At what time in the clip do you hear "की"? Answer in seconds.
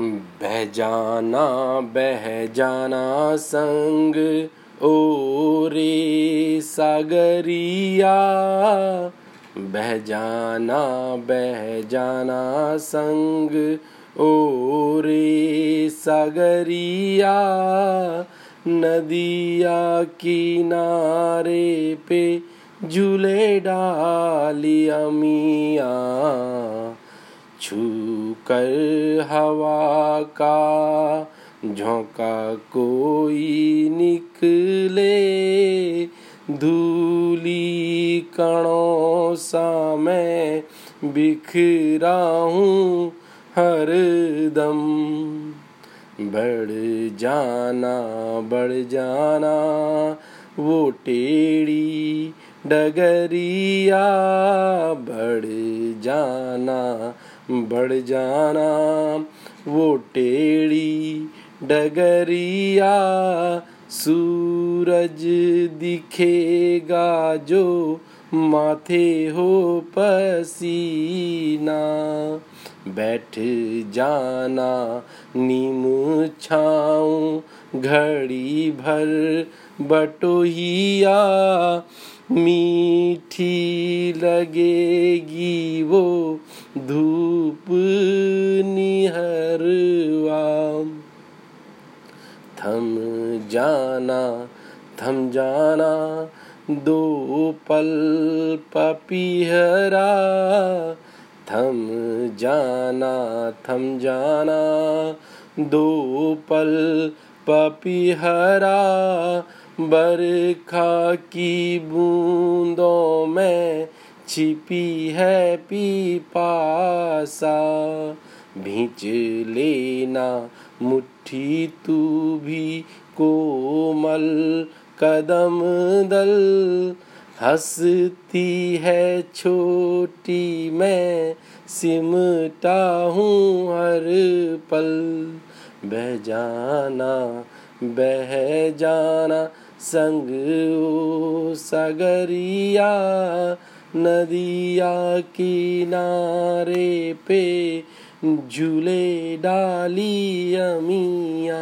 111.14-111.78